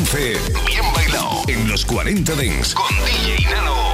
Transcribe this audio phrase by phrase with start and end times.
[0.00, 0.38] 11.
[0.66, 3.89] Bien bailado en los 40 Dents con DJ Nano.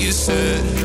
[0.00, 0.77] you said.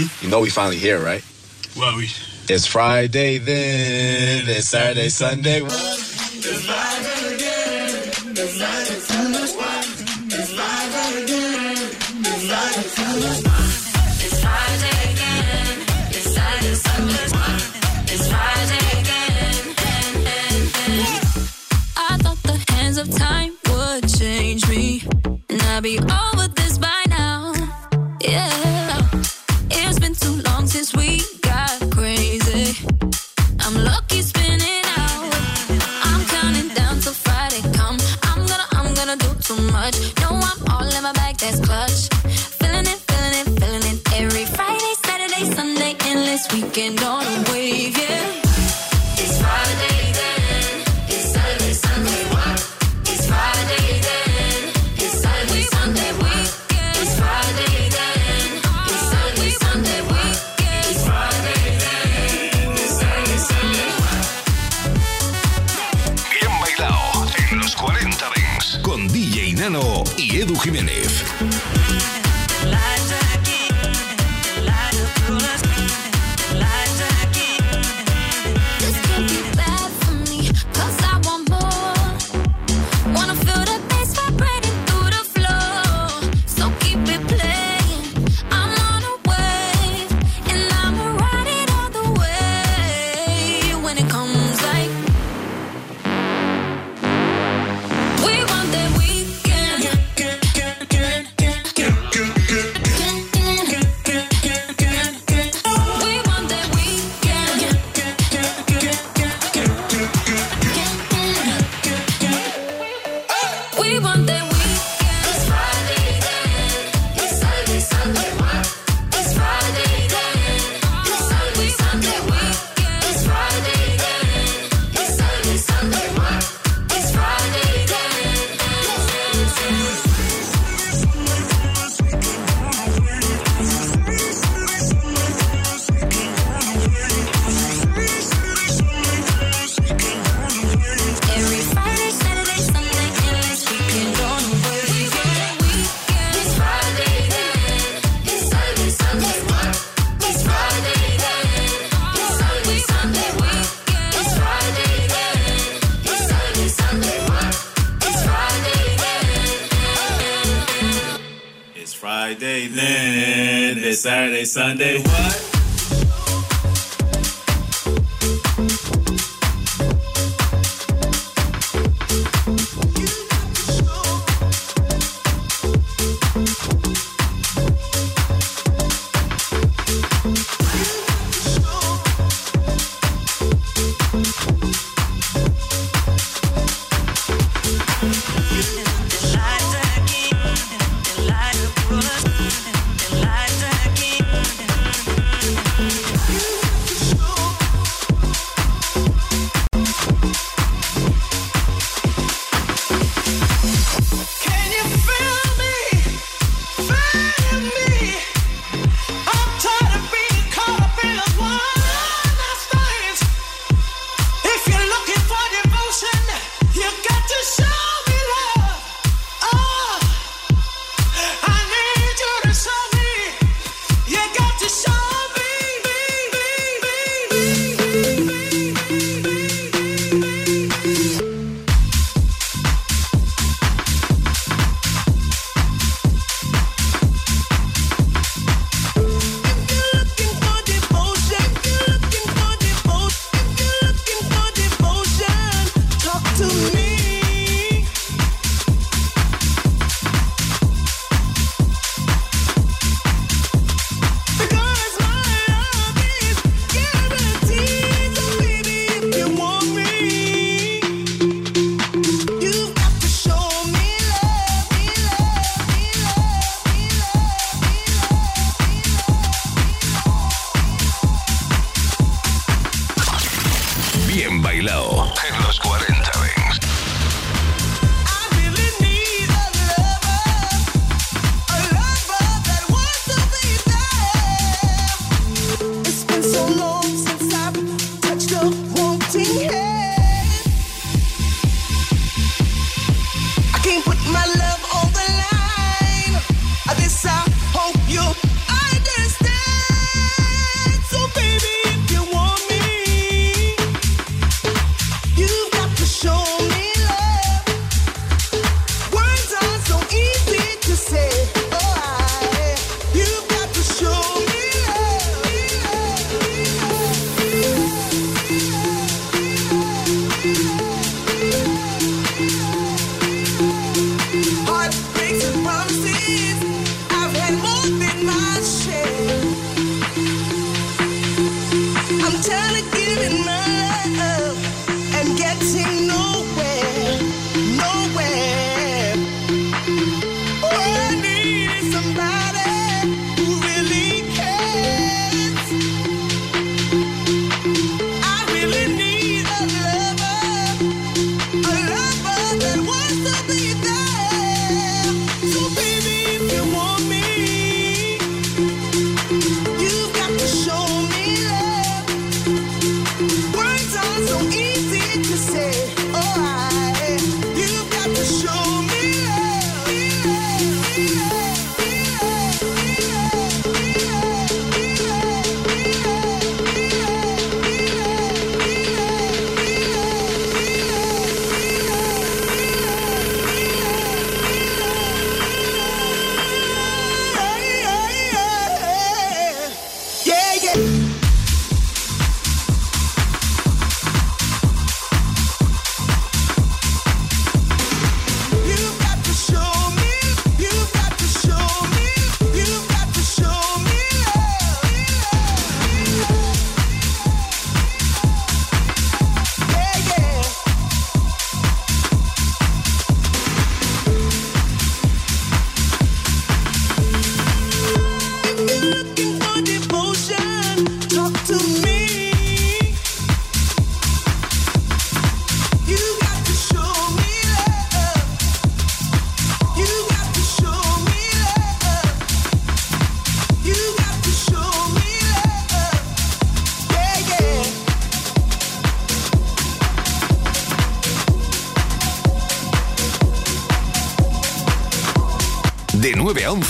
[0.00, 0.24] Hmm?
[0.24, 1.22] You know we finally here, right?
[1.76, 2.08] Well, we.
[2.48, 4.48] It's Friday then.
[4.48, 5.60] It's Saturday, Sunday.
[5.62, 7.90] It's live again.
[8.32, 9.34] It's live again.
[10.32, 11.76] It's live again.
[12.20, 13.49] It's live again.
[164.78, 165.49] they What?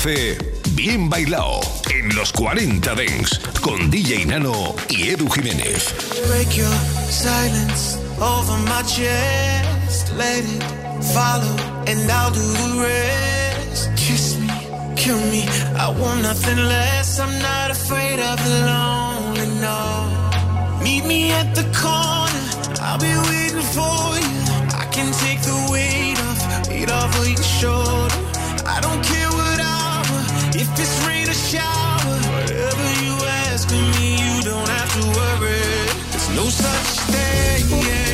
[0.02, 0.38] 9 a 11,
[0.72, 1.60] bien bailado.
[1.92, 3.38] En los 40 Dents.
[3.60, 5.94] Con DJ Nano y Edu Jiménez.
[6.28, 6.72] Break your
[7.10, 10.10] silence over my chest.
[10.16, 10.62] Let it
[11.12, 13.90] follow, and I'll do the rest.
[13.96, 14.48] Kiss me,
[14.96, 15.44] kill me.
[15.76, 17.18] I want nothing less.
[17.18, 20.82] I'm not afraid of the lonely, no.
[20.82, 22.80] Meet me at the corner.
[22.80, 24.40] I'll be waiting for you.
[24.78, 28.29] I can take the weight off, weight off of your shoulder.
[36.34, 38.09] No such thing as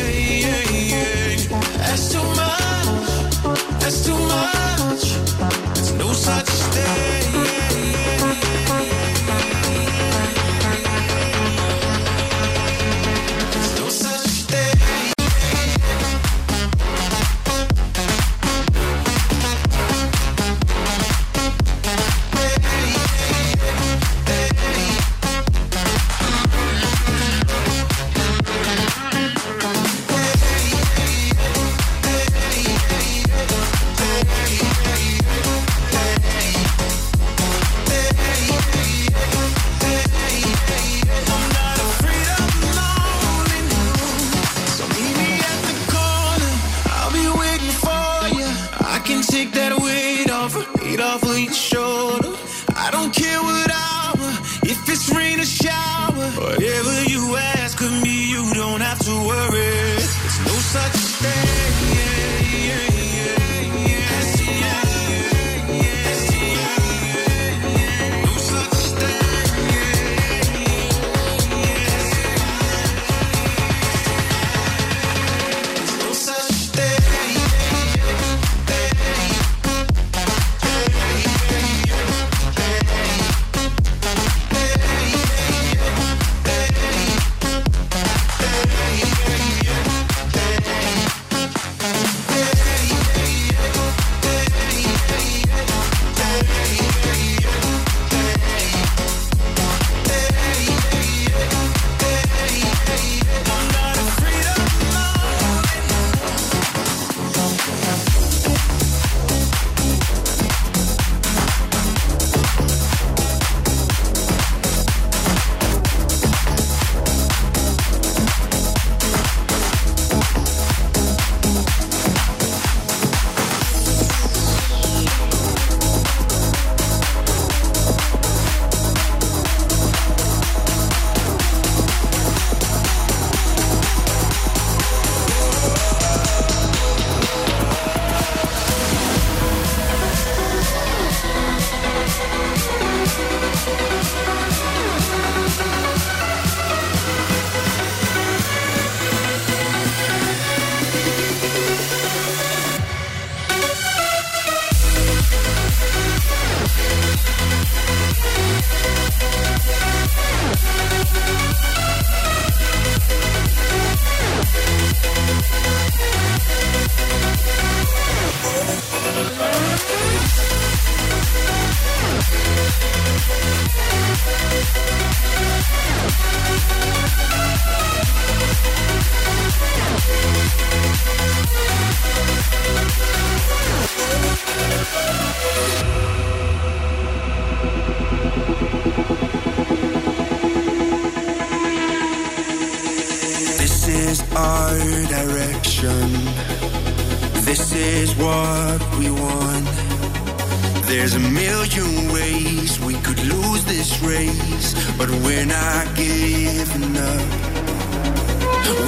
[204.03, 207.27] race, but we're not giving up.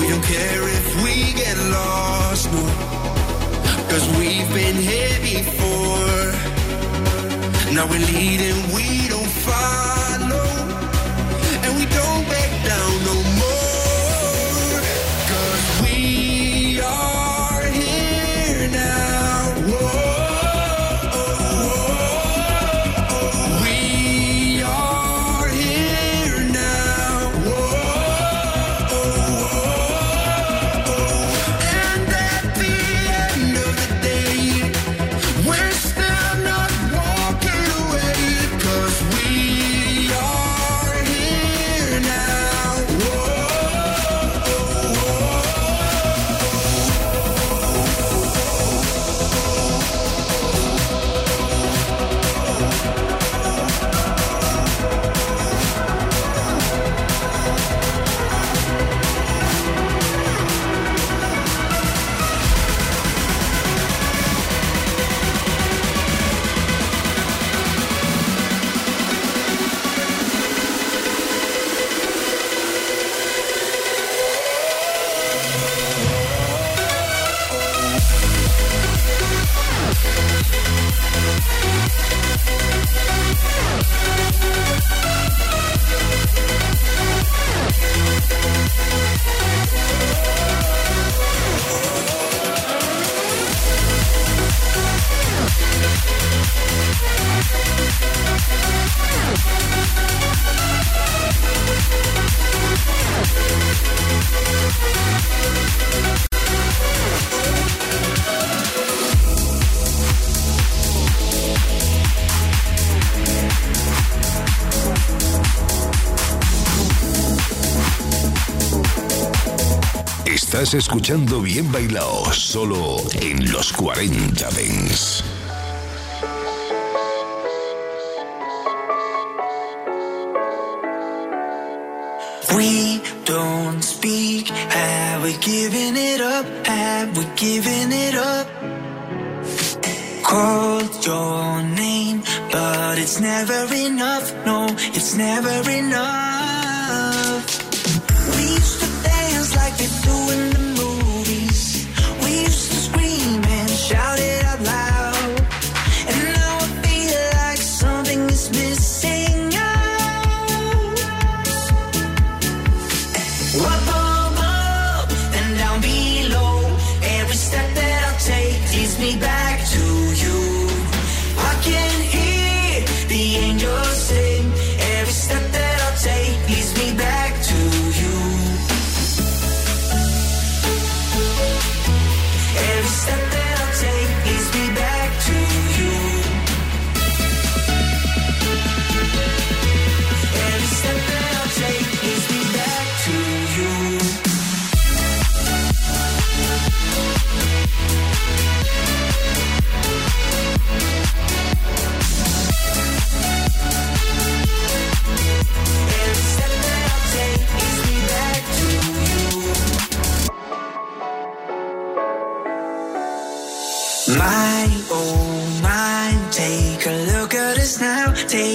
[0.01, 2.63] We don't care if we get lost, no.
[3.91, 6.33] Cause we've been here before.
[7.75, 9.88] Now we're leading, we don't follow.
[120.75, 125.25] Escuchando Bien Bailao, solo en los 40 Dens.
[132.55, 136.45] We don't speak, have we given it up?
[136.67, 138.47] Have we given it up?
[140.23, 146.28] Called your name, but it's never enough, no, it's never enough.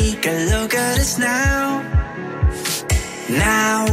[0.04, 1.82] take a look at us now.
[3.30, 3.93] Now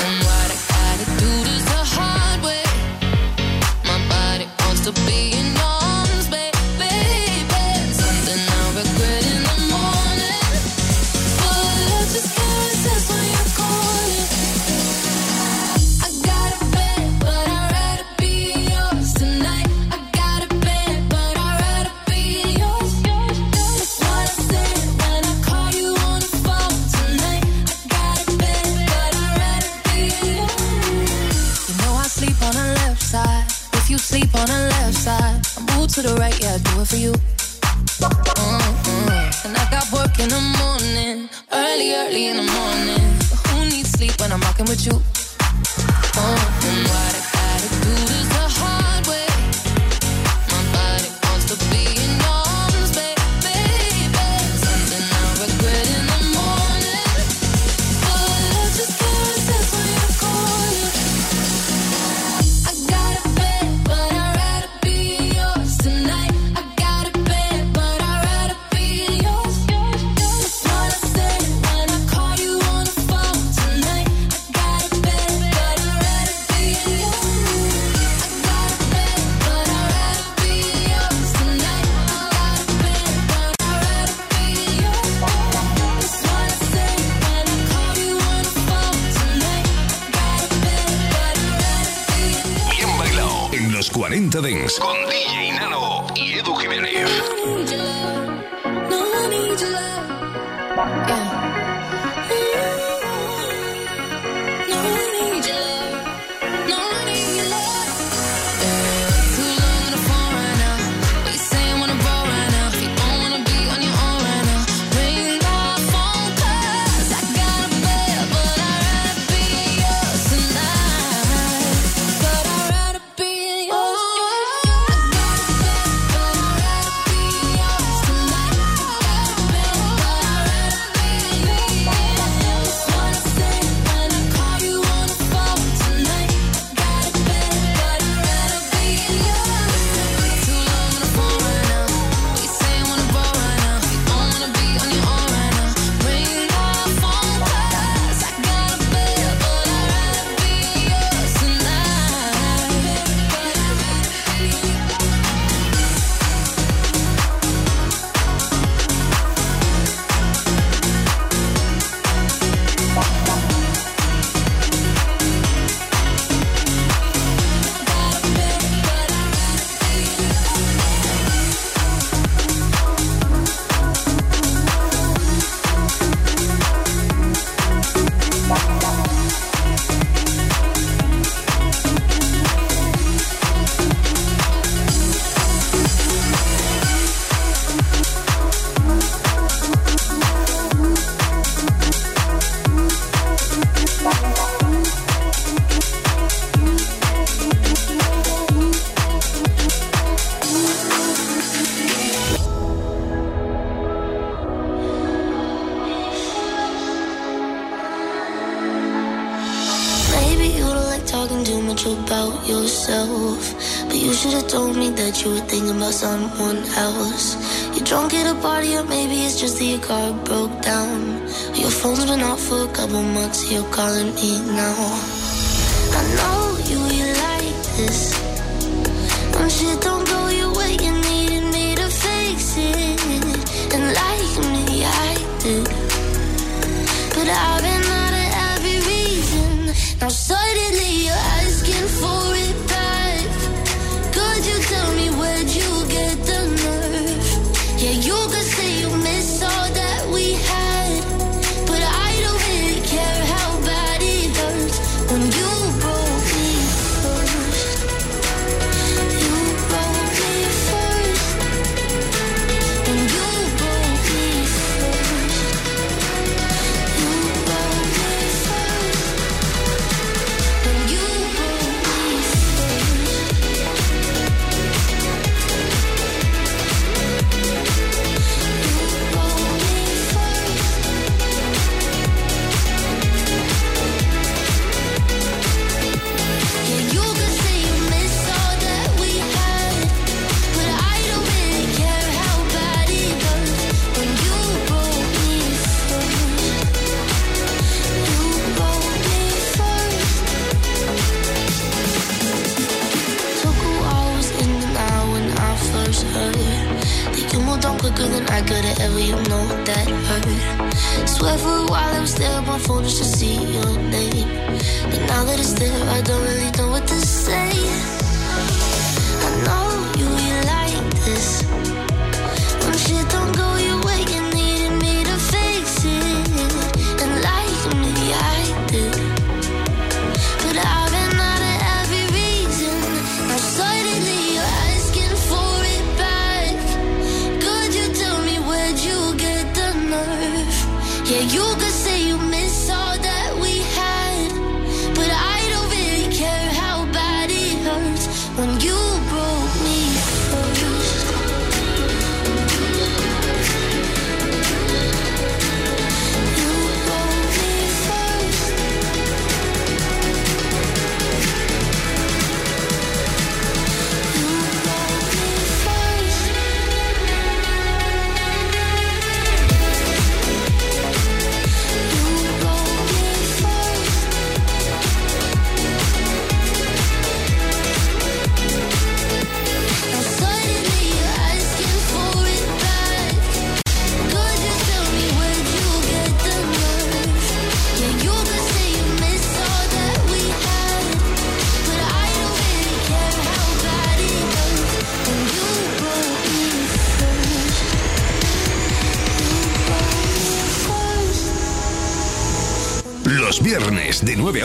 [222.81, 225.10] Couple months, you're calling me now.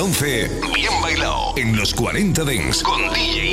[0.06, 2.80] 11, bien bailado en los 40 Dents.
[2.84, 3.45] Con DJ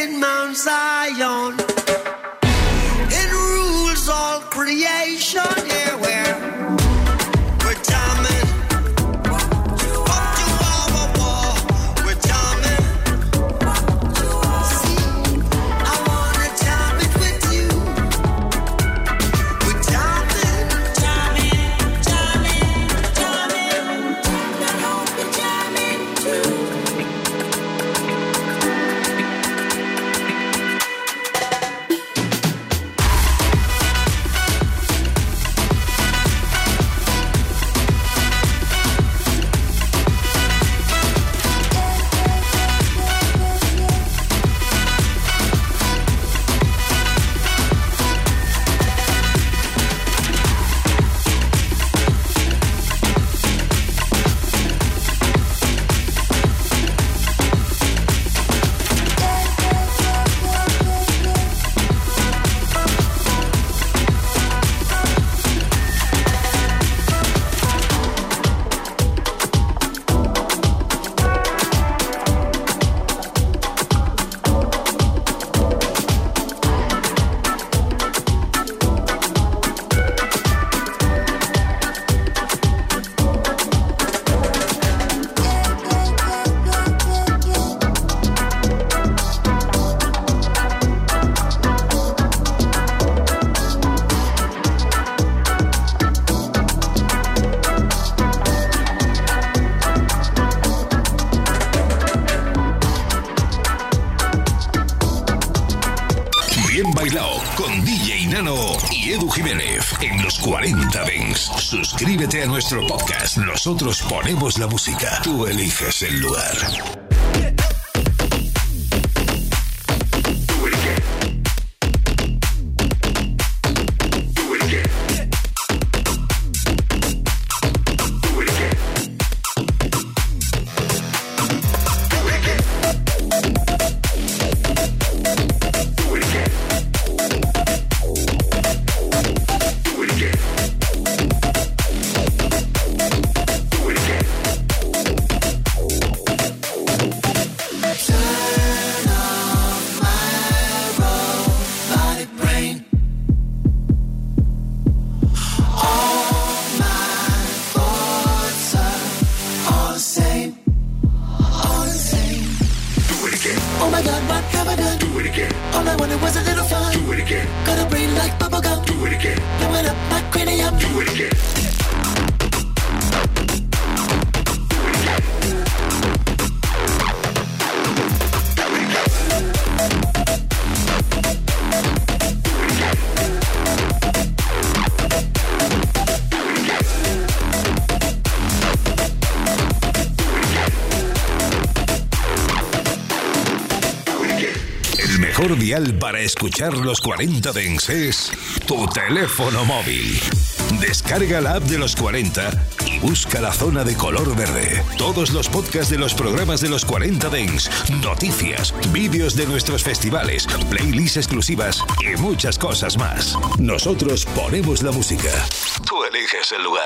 [0.00, 1.69] in Mount Zion.
[106.80, 108.56] Bien Bailao con DJ Nano
[108.90, 111.50] y Edu Jiménez en los 40 Dents.
[111.58, 113.36] Suscríbete a nuestro podcast.
[113.36, 115.20] Nosotros ponemos la música.
[115.22, 116.56] Tú eliges el lugar.
[196.00, 198.32] para escuchar los 40 Denses,
[198.66, 200.18] tu teléfono móvil.
[200.80, 202.50] Descarga la app de los 40
[202.86, 204.82] y busca la zona de color verde.
[204.98, 207.70] Todos los podcasts de los programas de los 40 Dens,
[208.02, 213.38] noticias, vídeos de nuestros festivales, playlists exclusivas y muchas cosas más.
[213.60, 215.30] Nosotros ponemos la música.
[215.86, 216.82] Tú eliges el lugar.